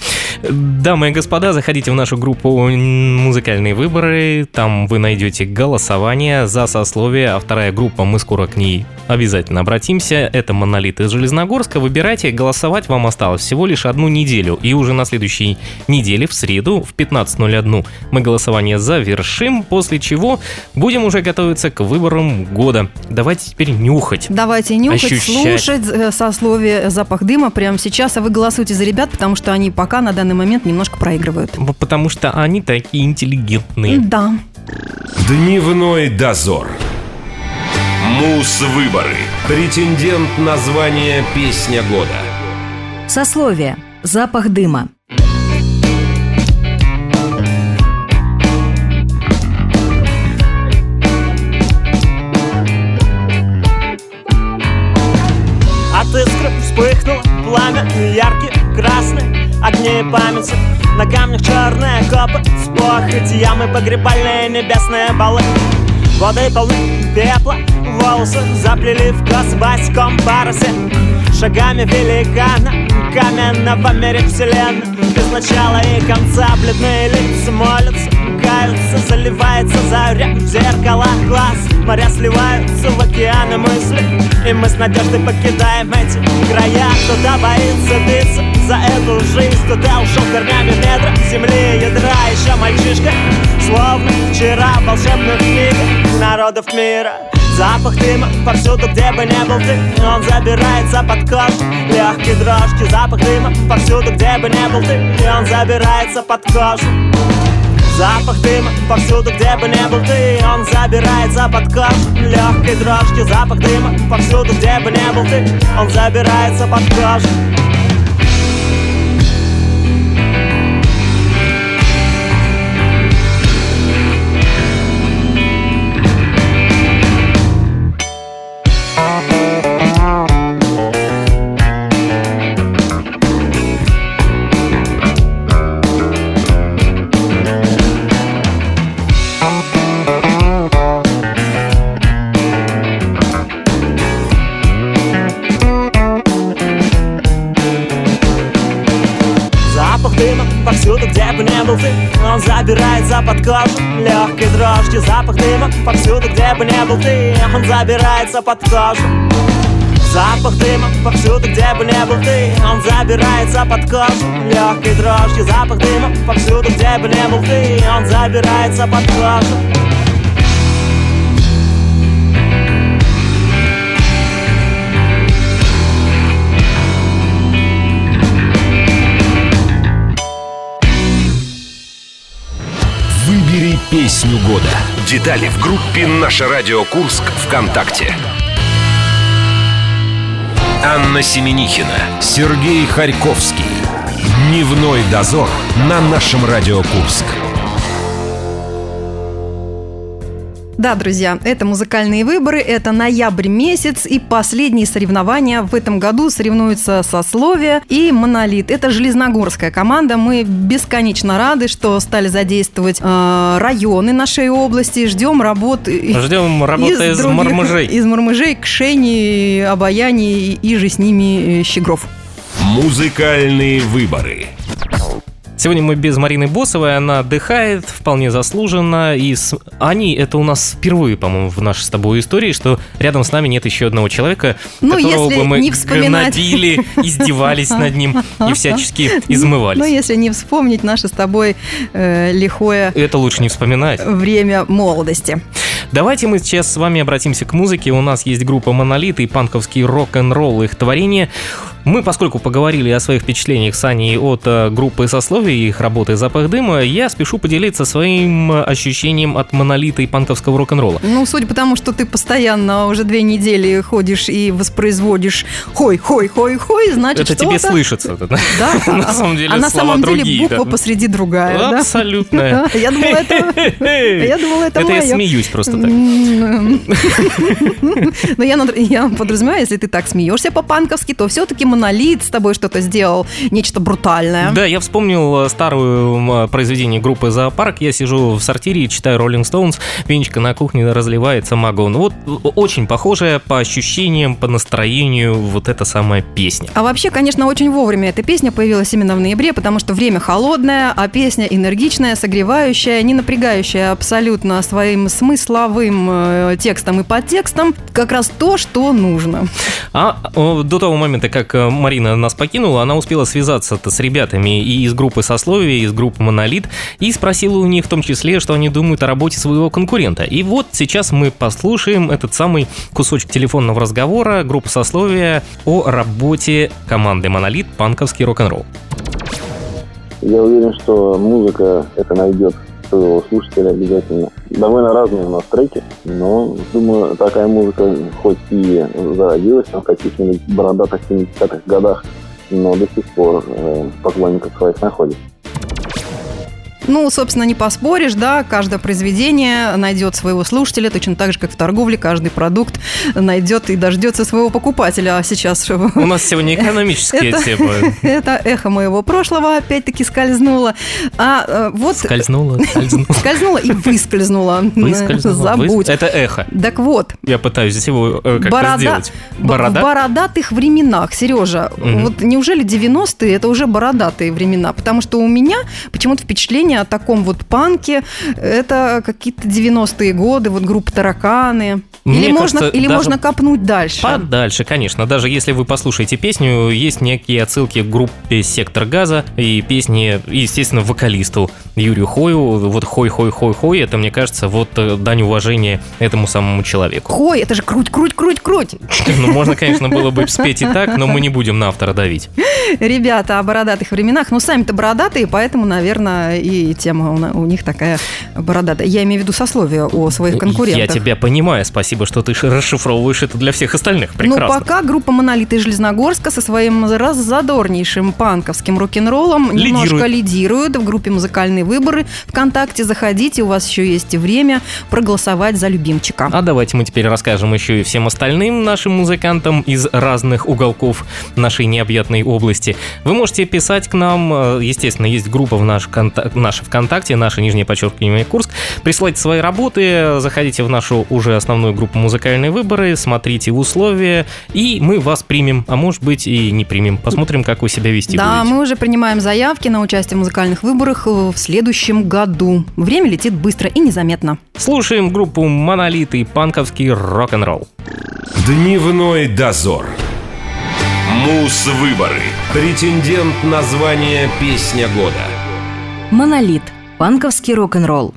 Дамы 0.49 1.09
и 1.09 1.11
господа, 1.11 1.53
заходите 1.53 1.91
в 1.91 1.95
нашу 1.95 2.17
группу 2.17 2.67
«Музыкальные 2.69 3.75
выборы». 3.75 4.08
Там 4.51 4.87
вы 4.87 4.97
найдете 4.99 5.45
голосование 5.45 6.47
за 6.47 6.67
сословие, 6.67 7.29
а 7.29 7.39
вторая 7.39 7.71
группа, 7.71 8.05
мы 8.05 8.19
скоро 8.19 8.47
к 8.47 8.55
ней 8.55 8.85
обязательно 9.07 9.61
обратимся. 9.61 10.29
Это 10.31 10.53
«Монолит» 10.53 10.99
из 10.99 11.11
Железногорска. 11.11 11.79
Выбирайте, 11.79 12.31
голосовать 12.31 12.87
вам 12.87 13.07
осталось 13.07 13.41
всего 13.41 13.65
лишь 13.65 13.85
одну 13.85 14.07
неделю. 14.07 14.59
И 14.61 14.73
уже 14.73 14.93
на 14.93 15.05
следующей 15.05 15.57
неделе, 15.87 16.27
в 16.27 16.33
среду, 16.33 16.81
в 16.83 16.93
15.01 16.93 17.85
мы 18.11 18.21
голосование 18.21 18.77
завершим, 18.79 19.63
после 19.63 19.99
чего 19.99 20.39
будем 20.75 21.03
уже 21.03 21.21
готовиться 21.21 21.71
к 21.71 21.81
выборам 21.81 22.45
года. 22.45 22.89
Давайте 23.09 23.49
теперь 23.49 23.71
нюхать. 23.71 24.27
Давайте 24.29 24.77
нюхать, 24.77 25.03
Ощущать. 25.03 25.23
слушать 25.23 25.87
э, 25.87 26.11
сословие 26.11 26.89
запах 26.89 27.23
дыма 27.23 27.49
прямо 27.49 27.77
сейчас, 27.77 28.17
а 28.17 28.21
вы 28.21 28.29
голосуйте 28.29 28.73
за 28.73 28.83
ребят, 28.83 29.09
потому 29.09 29.35
что 29.35 29.51
они 29.51 29.71
пока 29.71 30.01
на 30.01 30.13
данный 30.13 30.35
момент 30.35 30.65
немножко 30.65 30.97
проигрывают. 30.97 31.57
Потому 31.79 32.09
что 32.09 32.31
они 32.31 32.61
такие 32.61 33.03
интеллигентные. 33.05 33.98
Да. 33.99 34.31
Дневной 35.27 36.09
дозор. 36.09 36.69
Мус-выборы. 38.21 39.17
Претендент 39.45 40.29
на 40.37 40.55
звание 40.55 41.23
«Песня 41.35 41.83
года». 41.83 42.07
Сословие. 43.07 43.75
Запах 44.01 44.49
дыма. 44.49 44.87
От 55.93 56.07
искры 56.15 56.49
вспыхнуло 56.61 57.21
пламя 57.43 57.85
яркий, 58.15 58.75
красный 58.75 59.38
Огни 59.61 60.03
памяти. 60.11 60.55
На 60.97 61.05
камнях 61.05 61.41
черные 61.41 62.03
копы 62.09 62.41
С 62.57 62.67
похоти 62.77 63.35
ямы 63.35 63.67
погребальные 63.67 64.49
небесные 64.49 65.11
балы. 65.13 65.41
Воды 66.19 66.51
полны 66.53 67.03
пепла, 67.15 67.55
волосы 68.01 68.39
заплели 68.61 69.11
в 69.11 69.23
кос 69.23 69.53
в 69.53 69.57
баськом 69.57 70.17
парусе 70.25 70.67
Шагами 71.33 71.83
великана, 71.85 72.71
каменного 73.13 73.93
мире 73.93 74.27
вселенной 74.27 74.88
Без 75.29 75.47
начала 75.47 75.79
и 75.81 76.01
конца. 76.01 76.55
Бледные 76.61 77.09
лица 77.09 77.51
молятся 77.51 78.09
Каются, 78.41 78.97
заливается 79.07 79.77
заря 79.89 80.33
в 80.33 80.39
зеркала 80.39 81.05
глаз. 81.27 81.57
Моря 81.85 82.09
сливаются 82.09 82.89
в 82.89 82.99
океаны 82.99 83.57
мысли 83.57 83.99
И 84.47 84.53
мы 84.53 84.67
с 84.67 84.75
надеждой 84.77 85.19
покидаем 85.19 85.91
эти 85.91 86.17
края. 86.51 86.89
Кто-то 87.05 87.37
боится 87.41 87.99
биться 88.07 88.43
за 88.67 88.77
эту 88.77 89.19
жизнь 89.25 89.57
Кто-то 89.65 89.99
ушел 89.99 90.23
корнями 90.31 90.71
в 90.71 90.77
недра 90.77 91.15
земли 91.29 91.79
ядра. 91.79 92.15
Еще 92.31 92.55
мальчишка, 92.55 93.11
словно 93.67 94.09
вчера 94.33 94.79
волшебных 94.81 95.37
книгах 95.37 96.19
Народов 96.19 96.73
мира 96.73 97.13
Запах 97.59 97.93
дыма 97.97 98.29
повсюду, 98.45 98.87
где 98.87 99.11
бы 99.11 99.25
не 99.25 99.43
был 99.43 99.59
ты 99.59 100.01
Он 100.01 100.23
забирается 100.23 101.03
под 101.03 101.29
кожу. 101.29 101.61
Легкие 101.89 102.35
дрожки 102.35 102.89
Запах 102.89 103.19
дыма 103.19 103.51
повсюду, 103.67 104.13
где 104.13 104.37
бы 104.37 104.47
не 104.47 104.69
был 104.69 104.81
ты 104.81 104.93
И 105.21 105.27
он 105.27 105.45
забирается 105.45 106.23
под 106.23 106.41
кожу. 106.45 106.85
Запах 107.97 108.39
дыма 108.39 108.71
повсюду, 108.87 109.31
где 109.31 109.57
бы 109.57 109.67
не 109.67 109.87
был 109.89 109.99
ты 110.05 110.39
Он 110.41 110.63
забирается 110.63 111.49
под 111.49 111.65
кожу. 111.73 112.15
Легкой 112.15 112.77
дрожки 112.77 113.27
Запах 113.27 113.59
дыма 113.59 113.93
повсюду, 114.09 114.53
где 114.53 114.79
бы 114.79 114.89
не 114.89 115.11
был 115.11 115.25
ты 115.25 115.45
Он 115.77 115.89
забирается 115.89 116.65
под 116.65 116.85
кожу 116.95 117.27
под 153.21 153.45
кожу 153.45 153.79
Легкой 153.99 154.47
дрожки. 154.49 154.97
Запах 154.97 155.35
дыма 155.35 155.69
повсюду, 155.85 156.29
где 156.29 156.53
бы 156.55 156.65
не 156.65 156.85
был 156.85 156.99
ты 156.99 157.35
Он 157.53 157.63
забирается 157.65 158.41
под 158.41 158.59
кожу. 158.69 159.03
Запах 160.11 160.57
дыма 160.57 160.87
повсюду, 161.03 161.47
где 161.47 161.73
бы 161.77 161.85
не 161.85 162.05
был 162.05 162.21
ты 162.23 162.53
Он 162.63 162.81
забирается 162.81 163.65
под 163.65 163.89
кожу. 163.89 164.25
Легкой 164.45 164.95
дрожки 164.95 165.41
Запах 165.41 165.77
дыма 165.77 166.11
повсюду, 166.25 166.69
где 166.69 166.97
бы 166.97 167.07
не 167.07 167.27
был 167.27 167.41
ты 167.43 167.83
Он 167.95 168.05
забирается 168.05 168.87
под 168.87 169.05
кожу 169.07 169.98
песню 183.89 184.37
года. 184.39 184.69
Детали 185.07 185.47
в 185.47 185.59
группе 185.59 186.05
«Наше 186.05 186.47
радио 186.47 186.85
Курск» 186.85 187.23
ВКонтакте. 187.23 188.15
Анна 190.83 191.21
Семенихина, 191.21 192.21
Сергей 192.21 192.85
Харьковский. 192.85 193.65
Дневной 194.47 195.01
дозор 195.11 195.49
на 195.87 196.01
нашем 196.01 196.45
Радио 196.45 196.83
Курск. 196.83 197.25
Да, 200.79 200.95
друзья, 200.95 201.37
это 201.43 201.65
музыкальные 201.65 202.23
выборы, 202.23 202.57
это 202.61 202.93
ноябрь 202.93 203.49
месяц, 203.49 204.05
и 204.05 204.17
последние 204.17 204.85
соревнования 204.85 205.61
в 205.61 205.75
этом 205.75 205.99
году 205.99 206.29
соревнуются 206.29 207.03
сословие 207.03 207.81
и 207.89 208.13
монолит. 208.13 208.71
Это 208.71 208.89
железногорская 208.89 209.71
команда. 209.71 210.15
Мы 210.15 210.43
бесконечно 210.43 211.37
рады, 211.37 211.67
что 211.67 211.99
стали 211.99 212.29
задействовать 212.29 213.01
э, 213.01 213.57
районы 213.59 214.13
нашей 214.13 214.47
области. 214.49 215.05
Ждем 215.07 215.41
работ. 215.41 215.81
Ждем 215.85 216.63
работы 216.63 216.93
из, 216.93 217.17
других- 217.19 217.35
мормыжей. 217.35 217.85
Из 217.85 218.05
мормыжей, 218.05 218.55
кшени, 218.55 219.59
обаяний 219.59 220.53
и 220.53 220.77
же 220.77 220.87
с 220.87 220.97
ними 220.97 221.59
э, 221.59 221.63
щегров. 221.63 222.07
Музыкальные 222.61 223.81
выборы. 223.81 224.47
Сегодня 225.59 225.83
мы 225.83 225.95
без 225.95 226.15
Марины 226.15 226.47
Босовой, 226.47 226.95
она 226.95 227.19
отдыхает, 227.19 227.83
вполне 227.83 228.31
заслуженно. 228.31 229.17
И 229.17 229.35
с... 229.35 229.53
они, 229.77 230.13
это 230.15 230.37
у 230.37 230.43
нас 230.43 230.77
впервые, 230.77 231.17
по-моему, 231.17 231.49
в 231.49 231.61
нашей 231.61 231.81
с 231.81 231.89
тобой 231.89 232.21
истории, 232.21 232.53
что 232.53 232.79
рядом 232.97 233.25
с 233.25 233.33
нами 233.33 233.49
нет 233.49 233.65
еще 233.65 233.87
одного 233.87 234.07
человека, 234.07 234.55
Ну, 234.79 234.95
которого 234.95 235.27
бы 235.27 235.43
мы 235.43 235.59
не 235.59 235.71
вспоминать. 235.71 236.33
гнобили, 236.33 236.85
издевались 237.03 237.71
над 237.71 237.93
ним 237.93 238.23
и 238.49 238.53
всячески 238.53 239.11
измывались. 239.27 239.79
Ну, 239.79 239.85
если 239.85 240.15
не 240.15 240.29
вспомнить 240.29 240.81
наше 240.85 241.09
с 241.09 241.11
тобой 241.11 241.57
э, 241.91 242.31
лихое 242.31 242.93
Это 242.95 243.17
лучше 243.17 243.41
не 243.41 243.49
вспоминать. 243.49 243.99
время 244.05 244.63
молодости. 244.65 245.41
Давайте 245.91 246.27
мы 246.27 246.37
сейчас 246.37 246.71
с 246.71 246.77
вами 246.77 247.01
обратимся 247.01 247.45
к 247.45 247.53
музыке. 247.53 247.89
У 247.91 248.01
нас 248.01 248.23
есть 248.25 248.45
группа 248.45 248.73
«Монолит» 248.73 249.19
и 249.19 249.25
панковский 249.25 249.83
рок-н-ролл 249.83 250.61
их 250.61 250.75
творение. 250.75 251.29
Мы, 251.83 252.03
поскольку 252.03 252.37
поговорили 252.37 252.89
о 252.91 252.99
своих 252.99 253.23
впечатлениях 253.23 253.73
с 253.73 253.83
Аней 253.85 254.17
от 254.17 254.41
э, 254.45 254.69
группы 254.69 255.07
«Сословие» 255.07 255.57
и 255.57 255.67
их 255.69 255.81
работы 255.81 256.15
«Запах 256.15 256.49
дыма», 256.49 256.81
я 256.81 257.09
спешу 257.09 257.39
поделиться 257.39 257.85
своим 257.85 258.51
э, 258.51 258.63
ощущением 258.63 259.37
от 259.37 259.53
«Монолита» 259.53 260.03
и 260.03 260.07
панковского 260.07 260.57
рок-н-ролла. 260.57 260.99
Ну, 261.01 261.25
судя 261.25 261.47
по 261.47 261.55
тому, 261.55 261.75
что 261.75 261.91
ты 261.91 262.05
постоянно 262.05 262.85
уже 262.87 263.05
две 263.05 263.23
недели 263.23 263.81
ходишь 263.81 264.29
и 264.29 264.51
воспроизводишь 264.51 265.45
хой, 265.73 265.97
хой, 265.97 266.27
хой, 266.27 266.57
хой, 266.57 266.91
значит, 266.91 267.31
Это 267.31 267.35
тебе 267.35 267.57
слышится, 267.57 268.15
да? 268.19 268.37
На 268.87 269.09
а- 269.09 269.13
самом 269.13 269.37
деле 269.37 269.49
а 269.53 269.57
на 269.57 269.69
самом 269.69 270.03
деле 270.03 270.47
буква 270.47 270.65
посреди 270.65 271.07
другая? 271.07 271.79
Абсолютно. 271.79 272.69
Я 272.75 272.91
думала, 272.91 273.15
это... 273.15 273.85
Я 274.25 274.37
думала, 274.37 274.63
это 274.65 274.81
Это 274.81 274.93
я 274.93 275.01
смеюсь 275.01 275.47
просто 275.47 275.78
так. 275.81 275.91
Но 278.37 278.43
я, 278.43 279.09
подразумеваю, 279.09 279.61
если 279.61 279.77
ты 279.77 279.87
так 279.87 280.07
смеешься 280.07 280.51
по-панковски, 280.51 281.13
то 281.13 281.27
все-таки 281.27 281.65
монолит 281.65 282.23
с 282.23 282.29
тобой 282.29 282.53
что-то 282.53 282.81
сделал, 282.81 283.25
нечто 283.51 283.79
брутальное. 283.79 284.51
Да, 284.51 284.65
я 284.65 284.79
вспомнил 284.79 285.45
э, 285.45 285.49
старую 285.49 286.15
м, 286.15 286.49
произведение 286.49 287.01
группы 287.01 287.31
«Зоопарк». 287.31 287.81
Я 287.81 287.91
сижу 287.91 288.31
в 288.35 288.41
сортире, 288.41 288.87
читаю 288.87 289.17
«Роллинг 289.17 289.45
Стоунс», 289.45 289.79
Венечка 290.07 290.39
на 290.39 290.53
кухне 290.53 290.91
разливается 290.91 291.55
магон. 291.55 291.95
Вот 291.95 292.13
э, 292.25 292.29
очень 292.55 292.87
похожая 292.87 293.39
по 293.39 293.59
ощущениям, 293.59 294.35
по 294.35 294.47
настроению 294.47 295.35
вот 295.35 295.67
эта 295.69 295.85
самая 295.85 296.21
песня. 296.21 296.69
А 296.73 296.83
вообще, 296.83 297.09
конечно, 297.11 297.45
очень 297.47 297.69
вовремя 297.71 298.09
эта 298.09 298.23
песня 298.23 298.51
появилась 298.51 298.93
именно 298.93 299.15
в 299.15 299.19
ноябре, 299.19 299.53
потому 299.53 299.79
что 299.79 299.93
время 299.93 300.19
холодное, 300.19 300.93
а 300.95 301.07
песня 301.07 301.45
энергичная, 301.45 302.15
согревающая, 302.15 303.01
не 303.01 303.13
напрягающая 303.13 303.91
абсолютно 303.91 304.61
своим 304.61 305.09
смысловым 305.69 306.09
э, 306.11 306.57
текстом 306.59 306.99
и 306.99 307.03
подтекстом. 307.03 307.73
Как 307.93 308.11
раз 308.11 308.29
то, 308.29 308.57
что 308.57 308.91
нужно. 308.93 309.47
А 309.93 310.17
до 310.35 310.79
того 310.79 310.95
момента, 310.95 311.29
как 311.29 311.55
э, 311.55 311.69
Марина 311.69 312.15
нас 312.15 312.33
покинула, 312.33 312.81
она 312.81 312.95
успела 312.95 313.25
связаться-то 313.25 313.89
с 313.89 313.99
ребятами 313.99 314.61
и 314.61 314.83
из 314.83 314.93
группы 314.93 315.23
«Сословие», 315.23 315.79
и 315.79 315.83
из 315.83 315.93
группы 315.93 316.21
«Монолит», 316.23 316.67
и 316.99 317.11
спросила 317.11 317.57
у 317.57 317.65
них 317.65 317.85
в 317.85 317.87
том 317.87 318.01
числе, 318.01 318.39
что 318.39 318.53
они 318.53 318.69
думают 318.69 319.03
о 319.03 319.07
работе 319.07 319.39
своего 319.39 319.69
конкурента. 319.69 320.23
И 320.23 320.43
вот 320.43 320.67
сейчас 320.71 321.11
мы 321.11 321.31
послушаем 321.31 322.11
этот 322.11 322.33
самый 322.33 322.67
кусочек 322.93 323.31
телефонного 323.31 323.79
разговора 323.81 324.43
группы 324.43 324.69
«Сословие» 324.69 325.43
о 325.65 325.89
работе 325.89 326.71
команды 326.87 327.29
«Монолит» 327.29 327.67
панковский 327.77 328.25
рок-н-ролл. 328.25 328.65
Я 330.21 330.43
уверен, 330.43 330.73
что 330.73 331.17
музыка 331.17 331.85
это 331.95 332.13
найдет 332.13 332.53
своего 332.89 333.23
слушателя 333.29 333.69
обязательно. 333.69 334.29
Довольно 334.49 334.93
разные 334.93 335.25
у 335.25 335.29
нас 335.29 335.43
треки, 335.49 335.83
но, 336.03 336.55
думаю, 336.73 337.15
такая 337.15 337.47
музыка 337.47 337.95
хоть 338.21 338.37
и 338.49 338.85
зародилась 339.15 339.67
там 339.67 339.81
в 339.81 339.85
каких-нибудь 339.85 340.41
бородатых 340.47 341.01
70-х 341.09 341.61
годах, 341.65 342.03
но 342.49 342.75
до 342.75 342.87
сих 342.95 343.05
пор 343.15 343.43
э, 343.47 343.89
поклонников 344.03 344.51
своих 344.57 344.81
находит. 344.81 345.17
Ну, 346.89 347.09
собственно, 347.11 347.43
не 347.43 347.53
поспоришь, 347.55 348.15
да, 348.15 348.43
каждое 348.43 348.79
произведение 348.79 349.75
найдет 349.77 350.15
своего 350.15 350.43
слушателя, 350.43 350.89
точно 350.89 351.15
так 351.15 351.31
же, 351.33 351.39
как 351.39 351.51
в 351.51 351.55
торговле 351.55 351.97
каждый 351.97 352.31
продукт 352.31 352.79
найдет 353.15 353.69
и 353.69 353.75
дождется 353.75 354.25
своего 354.25 354.49
покупателя. 354.49 355.17
А 355.17 355.23
сейчас 355.23 355.69
У 355.95 356.05
нас 356.05 356.23
сегодня 356.23 356.55
экономические 356.55 357.29
Это- 357.29 357.43
темы. 357.43 357.95
это 358.01 358.41
эхо 358.43 358.69
моего 358.69 359.01
прошлого 359.03 359.57
опять-таки 359.57 360.03
скользнуло. 360.03 360.73
А 361.17 361.45
э, 361.47 361.71
вот 361.73 361.95
Скользнула, 361.97 362.59
скользнула. 362.63 363.05
скользнула 363.19 363.57
и 363.59 363.71
выскользнула. 363.71 364.63
Выскользнула. 364.75 365.35
Забудь. 365.35 365.89
Это 365.89 366.07
эхо. 366.07 366.47
Так 366.61 366.79
вот, 366.79 367.13
Я 367.23 367.37
пытаюсь 367.37 367.73
здесь 367.73 367.87
его 367.87 368.19
э, 368.23 368.39
как-то 368.39 368.49
Борода- 368.49 368.77
сделать. 368.79 369.13
б- 369.37 369.43
в 369.43 369.47
Борода? 369.47 369.81
бородатых 369.81 370.51
временах, 370.51 371.13
Сережа, 371.13 371.71
вот 371.77 372.21
неужели 372.21 372.65
90-е 372.65 373.33
это 373.35 373.47
уже 373.47 373.67
бородатые 373.67 374.31
времена? 374.31 374.73
Потому 374.73 375.01
что 375.01 375.19
у 375.19 375.27
меня 375.27 375.57
почему-то 375.91 376.23
впечатление 376.23 376.78
о 376.81 376.85
таком 376.85 377.23
вот 377.23 377.45
панке, 377.45 378.03
это 378.35 379.01
какие-то 379.05 379.47
90-е 379.47 380.13
годы, 380.13 380.49
вот 380.49 380.63
группа 380.63 380.91
«Тараканы». 380.91 381.81
Мне 382.05 382.25
или 382.25 382.31
можно, 382.31 382.59
или 382.65 382.87
можно 382.87 383.17
копнуть 383.17 383.63
дальше. 383.63 384.01
Подальше, 384.01 384.63
конечно. 384.63 385.05
Даже 385.05 385.29
если 385.29 385.51
вы 385.51 385.65
послушаете 385.65 386.17
песню, 386.17 386.69
есть 386.69 387.01
некие 387.01 387.43
отсылки 387.43 387.81
к 387.81 387.89
группе 387.89 388.41
«Сектор 388.41 388.85
газа» 388.85 389.25
и 389.37 389.61
песни, 389.61 390.19
естественно, 390.27 390.81
вокалисту 390.81 391.51
Юрию 391.75 392.07
Хою. 392.07 392.69
Вот 392.69 392.83
«Хой-хой-хой-хой»— 392.83 393.79
это, 393.81 393.97
мне 393.97 394.11
кажется, 394.11 394.47
вот 394.47 394.69
э, 394.77 394.95
дань 394.97 395.21
уважения 395.21 395.81
этому 395.99 396.27
самому 396.27 396.63
человеку. 396.63 397.11
Хой, 397.11 397.41
это 397.41 397.53
же 397.53 397.61
круть, 397.61 397.89
круть, 397.89 398.13
круть, 398.13 398.39
круть. 398.39 398.75
Ну, 399.17 399.31
можно, 399.31 399.55
конечно, 399.55 399.89
было 399.89 400.09
бы 400.11 400.27
спеть 400.27 400.61
и 400.61 400.65
так, 400.73 400.97
но 400.97 401.05
мы 401.05 401.21
не 401.21 401.29
будем 401.29 401.59
на 401.59 401.67
автора 401.67 401.93
давить. 401.93 402.29
Ребята 402.79 403.39
о 403.39 403.43
бородатых 403.43 403.91
временах, 403.91 404.31
ну, 404.31 404.39
сами-то 404.39 404.73
бородатые, 404.73 405.27
поэтому, 405.27 405.65
наверное, 405.65 406.37
и 406.37 406.68
тема 406.73 407.31
у, 407.33 407.45
них 407.45 407.63
такая 407.63 407.99
бородатая. 408.35 408.87
Я 408.87 409.03
имею 409.03 409.21
в 409.21 409.23
виду 409.23 409.33
сословие 409.33 409.85
о 409.85 410.09
своих 410.09 410.37
конкурентах. 410.37 410.79
Я 410.79 410.87
тебя 410.87 411.15
понимаю, 411.15 411.65
спасибо, 411.65 412.05
что 412.05 412.21
ты 412.21 412.33
расшифровываешь 412.33 413.23
это 413.23 413.37
для 413.37 413.51
всех 413.51 413.75
остальных. 413.75 414.11
Ну, 414.13 414.17
Прекрасно. 414.17 414.59
пока 414.59 414.81
группа 414.81 415.11
«Монолит» 415.11 415.53
из 415.53 415.63
Железногорска 415.63 416.31
со 416.31 416.41
своим 416.41 416.85
раззадорнейшим 416.85 418.13
панковским 418.13 418.77
рок-н-роллом 418.77 419.55
немножко 419.55 420.05
лидирует 420.05 420.75
в 420.75 420.83
группе 420.83 421.11
«Музыкальные 421.11 421.63
выборы». 421.63 422.05
Вконтакте 422.27 422.83
заходите, 422.83 423.43
у 423.43 423.47
вас 423.47 423.67
еще 423.67 423.87
есть 423.87 424.15
время 424.15 424.61
проголосовать 424.89 425.57
за 425.57 425.67
любимчика. 425.67 426.29
А 426.31 426.41
давайте 426.41 426.77
мы 426.77 426.85
теперь 426.85 427.07
расскажем 427.07 427.53
еще 427.53 427.81
и 427.81 427.83
всем 427.83 428.07
остальным 428.07 428.63
нашим 428.63 428.93
музыкантам 428.93 429.61
из 429.61 429.87
разных 429.91 430.47
уголков 430.47 431.05
нашей 431.35 431.65
необъятной 431.65 432.23
области. 432.23 432.75
Вы 433.03 433.13
можете 433.13 433.45
писать 433.45 433.87
к 433.87 433.93
нам, 433.93 434.33
э, 434.33 434.59
естественно, 434.63 435.05
есть 435.05 435.29
группа 435.29 435.57
в 435.57 435.63
наш 435.63 435.87
конта- 435.87 436.31
наша 436.59 436.65
ВКонтакте, 436.65 437.15
наша 437.15 437.41
нижнее 437.41 437.65
подчеркивание 437.65 438.25
Курск. 438.25 438.49
Присылайте 438.83 439.19
свои 439.19 439.39
работы, 439.39 440.19
заходите 440.19 440.63
в 440.63 440.69
нашу 440.69 441.05
уже 441.09 441.35
основную 441.35 441.73
группу 441.73 441.97
«Музыкальные 441.97 442.51
выборы», 442.51 442.95
смотрите 442.95 443.51
условия, 443.51 444.25
и 444.53 444.79
мы 444.81 444.99
вас 444.99 445.23
примем, 445.23 445.65
а 445.67 445.75
может 445.75 446.03
быть 446.03 446.27
и 446.27 446.51
не 446.51 446.65
примем. 446.65 446.97
Посмотрим, 446.97 447.43
как 447.43 447.61
вы 447.61 447.69
себя 447.69 447.91
вести 447.91 448.17
Да, 448.17 448.39
будете. 448.41 448.53
мы 448.53 448.61
уже 448.61 448.75
принимаем 448.75 449.21
заявки 449.21 449.67
на 449.67 449.81
участие 449.81 450.15
в 450.15 450.19
музыкальных 450.19 450.63
выборах 450.63 451.05
в 451.05 451.33
следующем 451.35 452.07
году. 452.07 452.65
Время 452.75 453.09
летит 453.09 453.33
быстро 453.33 453.69
и 453.69 453.79
незаметно. 453.79 454.37
Слушаем 454.57 455.09
группу 455.09 455.45
«Монолит» 455.47 456.13
и 456.15 456.23
панковский 456.23 456.91
рок-н-ролл. 456.91 457.67
Дневной 458.45 459.27
дозор. 459.27 459.85
Мус-выборы. 461.25 462.21
Претендент 462.53 463.43
на 463.43 463.61
звание 463.61 464.29
«Песня 464.39 464.87
года». 464.89 465.38
Монолит. 466.11 466.63
Панковский 466.97 467.53
рок-н-ролл. 467.53 468.15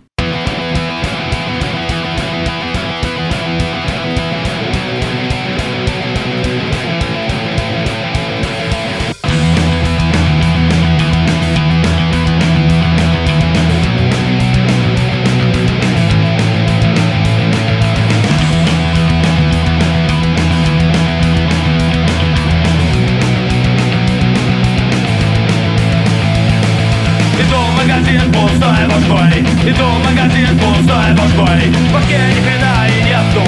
Магазин 27.83 28.33
пустой 28.33 28.87
башкой. 28.87 29.41
Иду 29.67 29.85
в 29.85 30.05
магазин 30.05 30.59
пустой 30.59 31.15
башкой. 31.19 31.71
В 31.71 31.93
башке 31.93 32.19
ни 32.31 32.41
хрена 32.45 32.87
и 32.89 33.03
нету. 33.03 33.45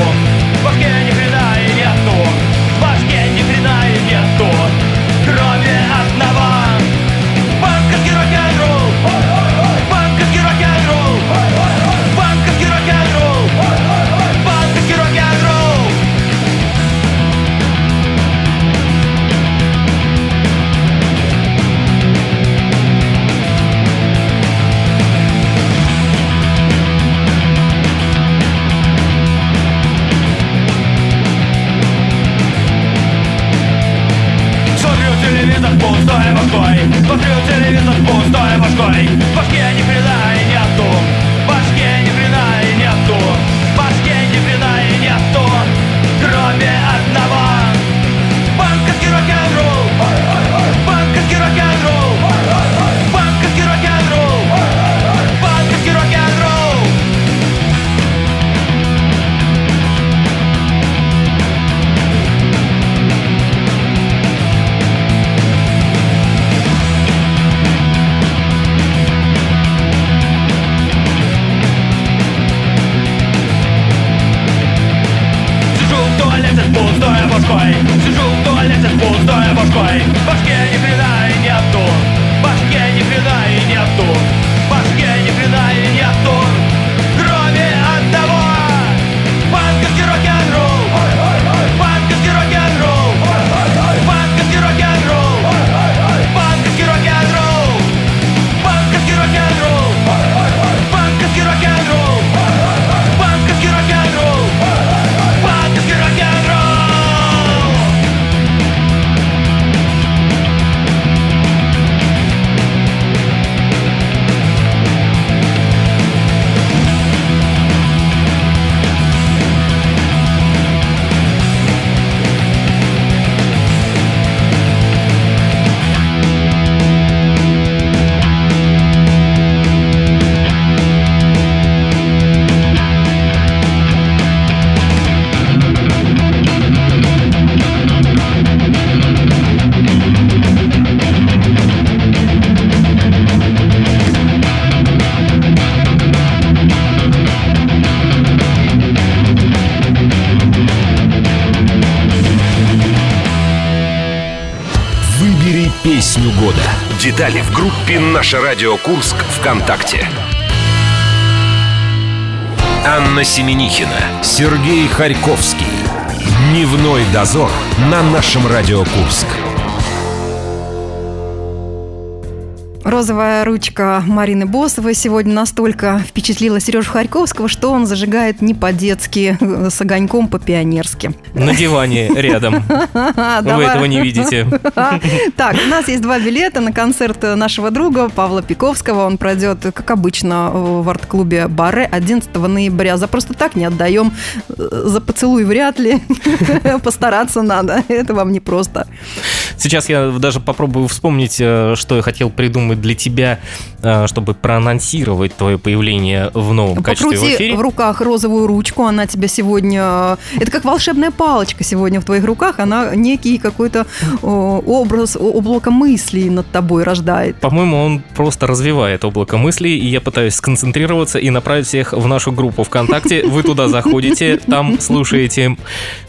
В 0.60 0.64
башке 0.64 0.90
ни 1.06 1.10
хрена 1.12 1.23
пустой 35.80 36.26
башкой 36.36 36.78
Смотрю 37.04 37.34
телевизор 37.48 37.94
пустой 38.06 38.58
башкой 38.58 39.06
В 39.08 39.36
башке 39.36 39.62
ни 39.76 39.82
хрена 39.82 40.53
my 77.34 77.48
bike 77.48 77.83
года. 156.38 156.62
Детали 157.00 157.40
в 157.40 157.52
группе 157.52 157.98
«Наше 157.98 158.40
радио 158.40 158.76
Курск» 158.76 159.16
ВКонтакте. 159.38 160.08
Анна 162.86 163.24
Семенихина, 163.24 164.22
Сергей 164.22 164.86
Харьковский. 164.88 165.66
Дневной 166.50 167.04
дозор 167.12 167.50
на 167.90 168.02
нашем 168.02 168.46
Радио 168.46 168.84
Курск. 168.84 169.26
Розовая 172.84 173.46
ручка 173.46 174.04
Марины 174.06 174.44
Босовой 174.44 174.94
сегодня 174.94 175.32
настолько 175.32 176.02
впечатлила 176.06 176.60
Сережу 176.60 176.92
Харьковского, 176.92 177.48
что 177.48 177.70
он 177.70 177.86
зажигает 177.86 178.42
не 178.42 178.52
по-детски, 178.52 179.38
э, 179.40 179.70
с 179.70 179.80
огоньком 179.80 180.28
по-пионерски. 180.28 181.14
На 181.32 181.54
диване 181.54 182.08
рядом. 182.08 182.62
Вы 182.92 183.62
этого 183.64 183.86
не 183.86 184.00
видите. 184.02 184.46
Так, 185.36 185.56
у 185.64 185.68
нас 185.68 185.88
есть 185.88 186.02
два 186.02 186.18
билета 186.18 186.60
на 186.60 186.72
концерт 186.72 187.22
нашего 187.22 187.70
друга 187.70 188.08
Павла 188.08 188.42
Пиковского. 188.42 189.06
Он 189.06 189.16
пройдет, 189.16 189.58
как 189.74 189.90
обычно, 189.90 190.50
в 190.50 190.88
арт-клубе 190.88 191.48
Баре 191.48 191.88
11 191.90 192.34
ноября. 192.36 192.96
За 192.96 193.08
просто 193.08 193.34
так 193.34 193.56
не 193.56 193.64
отдаем. 193.64 194.12
За 194.48 195.00
поцелуй 195.00 195.44
вряд 195.44 195.78
ли. 195.78 196.02
Постараться 196.82 197.42
надо. 197.42 197.82
Это 197.88 198.14
вам 198.14 198.32
не 198.32 198.40
просто. 198.40 198.86
Сейчас 199.56 199.88
я 199.88 200.10
даже 200.10 200.40
попробую 200.40 200.88
вспомнить, 200.88 201.38
э, 201.40 201.74
что 201.76 201.96
я 201.96 202.02
хотел 202.02 202.30
придумать 202.30 202.73
для 202.80 202.94
тебя, 202.94 203.38
э, 203.82 204.06
чтобы 204.06 204.34
проанонсировать 204.34 205.36
твое 205.36 205.58
появление 205.58 206.30
в 206.34 206.52
новом 206.52 206.82
качестве 206.82 207.10
в 207.16 207.20
Покрути 207.20 207.34
эфире. 207.36 207.56
в 207.56 207.60
руках 207.60 208.00
розовую 208.00 208.46
ручку, 208.46 208.84
она 208.84 209.06
тебя 209.06 209.28
сегодня... 209.28 210.16
Это 210.40 210.50
как 210.50 210.64
волшебная 210.64 211.10
палочка 211.10 211.64
сегодня 211.64 212.00
в 212.00 212.04
твоих 212.04 212.24
руках, 212.24 212.58
она 212.58 212.94
некий 212.94 213.38
какой-то 213.38 213.86
о, 214.22 214.62
образ, 214.66 215.16
о- 215.16 215.20
облако 215.20 215.70
мыслей 215.70 216.30
над 216.30 216.46
тобой 216.50 216.82
рождает. 216.84 217.36
По-моему, 217.40 217.82
он 217.82 218.02
просто 218.16 218.46
развивает 218.46 219.04
облако 219.04 219.36
мыслей, 219.36 219.78
и 219.78 219.86
я 219.86 220.00
пытаюсь 220.00 220.34
сконцентрироваться 220.34 221.18
и 221.18 221.30
направить 221.30 221.66
всех 221.66 221.92
в 221.92 222.06
нашу 222.06 222.32
группу 222.32 222.64
ВКонтакте. 222.64 223.26
Вы 223.26 223.42
туда 223.42 223.68
заходите, 223.68 224.38
там 224.38 224.80
слушаете 224.80 225.56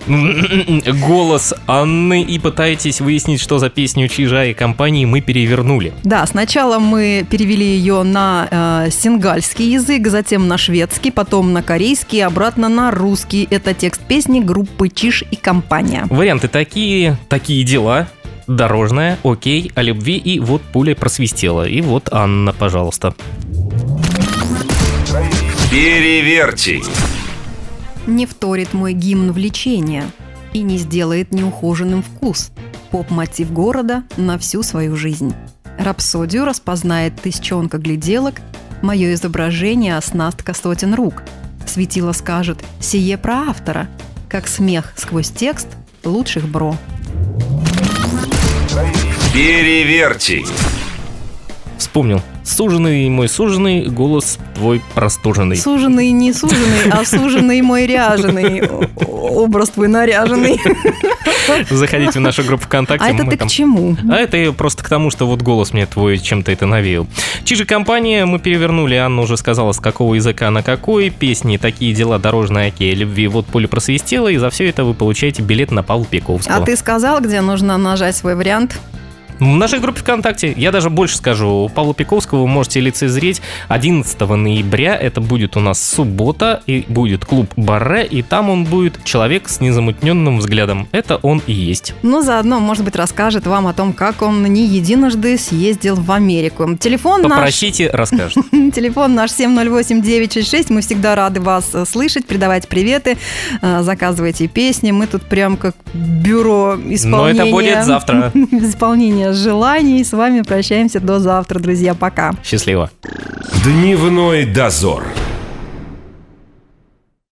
голос 0.08 1.54
Анны 1.68 2.22
и 2.22 2.40
пытаетесь 2.40 3.02
выяснить, 3.02 3.42
что 3.42 3.60
за 3.60 3.70
песню 3.70 4.08
Чижа 4.08 4.46
и 4.46 4.54
компании 4.54 5.06
мы 5.06 5.22
перевернули. 5.22 5.94
Да, 6.04 6.26
сначала 6.26 6.55
мы 6.80 7.28
перевели 7.30 7.66
ее 7.66 8.04
на 8.04 8.86
э, 8.86 8.90
сингальский 8.90 9.74
язык, 9.74 10.08
затем 10.08 10.48
на 10.48 10.58
шведский, 10.58 11.12
потом 11.12 11.52
на 11.52 11.62
корейский, 11.62 12.24
обратно 12.24 12.70
на 12.70 12.92
русский. 12.92 13.46
Это 13.52 13.74
текст 13.74 14.02
песни 14.02 14.40
группы 14.40 14.88
Чиж 14.88 15.26
и 15.30 15.36
компания. 15.36 16.06
Варианты 16.10 16.48
такие, 16.48 17.18
такие 17.28 17.66
дела. 17.66 18.08
Дорожная, 18.48 19.18
окей, 19.24 19.70
о 19.76 19.82
любви 19.82 20.16
и 20.16 20.40
вот 20.40 20.62
пуля 20.62 20.96
просвистела. 20.96 21.68
И 21.68 21.82
вот 21.82 22.08
Анна, 22.14 22.54
пожалуйста. 22.54 23.14
Переверьте. 25.70 26.82
Не 28.08 28.26
вторит 28.26 28.74
мой 28.74 28.94
гимн 28.94 29.34
влечения 29.34 30.06
и 30.54 30.62
не 30.62 30.78
сделает 30.78 31.34
неухоженным 31.34 32.02
вкус. 32.02 32.52
Поп-мотив 32.92 33.52
города 33.52 34.04
на 34.16 34.38
всю 34.38 34.64
свою 34.64 34.96
жизнь. 34.96 35.34
Рапсодию 35.78 36.46
распознает 36.46 37.16
тысячонка 37.22 37.78
гляделок, 37.78 38.36
мое 38.82 39.14
изображение 39.14 39.98
оснастка 39.98 40.54
сотен 40.54 40.94
рук. 40.94 41.24
Светило 41.68 42.12
скажет 42.12 42.64
«Сие 42.80 43.18
про 43.18 43.50
автора», 43.50 43.88
как 44.30 44.48
смех 44.48 44.94
сквозь 44.98 45.30
текст 45.30 45.68
лучших 46.04 46.48
бро. 46.48 46.76
Переверьте. 49.34 50.44
Вспомнил. 51.78 52.22
Суженый 52.44 53.10
мой 53.10 53.28
суженый, 53.28 53.88
голос 53.88 54.38
твой 54.54 54.82
простуженный. 54.94 55.58
Суженый 55.58 56.12
не 56.12 56.32
суженый, 56.32 56.90
а 56.92 57.04
суженый 57.04 57.62
мой 57.62 57.88
ряженый. 57.88 58.62
Образ 59.08 59.70
твой 59.70 59.88
наряженный. 59.88 60.60
Заходите 61.70 62.20
в 62.20 62.22
нашу 62.22 62.44
группу 62.44 62.66
ВКонтакте. 62.66 63.06
А 63.06 63.10
это 63.14 63.24
ты 63.26 63.38
там- 63.38 63.48
к 63.48 63.52
чему? 63.52 63.98
А 64.10 64.16
это 64.16 64.52
просто 64.54 64.84
к 64.84 64.90
тому, 64.90 65.12
что 65.12 65.28
вот 65.28 65.42
голос 65.42 65.74
мне 65.74 65.86
твой 65.86 66.18
чем-то 66.18 66.52
это 66.52 66.66
навеял. 66.66 67.08
Чижи 67.44 67.66
компания, 67.66 68.26
мы 68.26 68.40
перевернули, 68.40 68.96
Анна 68.96 69.22
уже 69.22 69.38
сказала, 69.38 69.72
с 69.72 69.80
какого 69.80 70.16
языка 70.16 70.50
на 70.52 70.64
какой, 70.64 71.10
песни, 71.10 71.58
такие 71.58 71.94
дела, 71.94 72.20
дорожная 72.20 72.68
окей, 72.70 72.94
любви, 72.94 73.28
вот 73.28 73.46
поле 73.46 73.68
просвистело, 73.68 74.28
и 74.28 74.38
за 74.38 74.50
все 74.50 74.68
это 74.70 74.84
вы 74.84 74.94
получаете 74.94 75.42
билет 75.42 75.72
на 75.72 75.84
Павла 75.84 76.06
Пиковского. 76.06 76.56
А 76.58 76.62
ты 76.62 76.76
сказал, 76.76 77.20
где 77.22 77.42
нужно 77.42 77.78
нажать 77.78 78.16
свой 78.16 78.36
вариант? 78.36 78.80
В 79.40 79.44
нашей 79.44 79.80
группе 79.80 80.00
ВКонтакте, 80.00 80.54
я 80.56 80.72
даже 80.72 80.90
больше 80.90 81.18
скажу, 81.18 81.70
Павла 81.74 81.94
Пиковского 81.94 82.42
вы 82.42 82.48
можете 82.48 82.80
лицезреть 82.80 83.42
11 83.68 84.20
ноября, 84.22 84.96
это 84.96 85.20
будет 85.20 85.58
у 85.58 85.60
нас 85.60 85.82
суббота, 85.84 86.62
и 86.68 86.86
будет 86.88 87.26
клуб 87.26 87.52
Барре, 87.58 88.06
и 88.06 88.22
там 88.22 88.50
он 88.50 88.64
будет 88.64 89.04
человек 89.04 89.50
с 89.50 89.60
незамутненным 89.60 90.38
взглядом. 90.38 90.88
Это 90.92 91.18
он 91.18 91.42
и 91.48 91.54
есть. 91.54 91.94
Ну, 92.02 92.22
заодно, 92.22 92.60
может 92.60 92.86
быть, 92.86 92.96
расскажет 92.96 93.46
вам 93.46 93.68
о 93.68 93.74
том, 93.74 93.92
как 93.92 94.22
он 94.22 94.44
не 94.44 94.66
единожды 94.66 95.38
съездил 95.38 95.96
в 95.96 96.12
Америку. 96.12 96.76
Телефон 96.78 97.24
наш... 97.24 97.32
Попросите, 97.32 97.90
расскажет. 97.92 98.38
Телефон 98.52 99.16
наш 99.16 99.32
708-966. 99.32 100.68
Мы 100.70 100.82
всегда 100.82 101.16
рады 101.16 101.42
вас 101.42 101.72
э, 101.74 101.86
слышать, 101.86 102.26
передавать 102.26 102.68
приветы, 102.70 103.18
э, 103.62 103.84
заказывайте 103.84 104.48
песни. 104.48 104.92
Мы 104.92 105.08
тут 105.08 105.24
прям 105.24 105.58
как 105.58 105.76
бюро 105.94 106.76
Но 106.78 106.94
исполнения... 106.94 107.42
это 107.42 107.52
будет 107.52 107.86
завтра. 107.86 108.32
Исполнение 108.52 109.25
желаний. 109.34 110.04
С 110.04 110.14
вами 110.14 110.42
прощаемся 110.42 111.00
до 111.00 111.20
завтра, 111.20 111.60
друзья. 111.60 111.94
Пока. 111.94 112.34
Счастливо. 112.44 112.90
Дневной 113.64 114.46
дозор. 114.46 115.04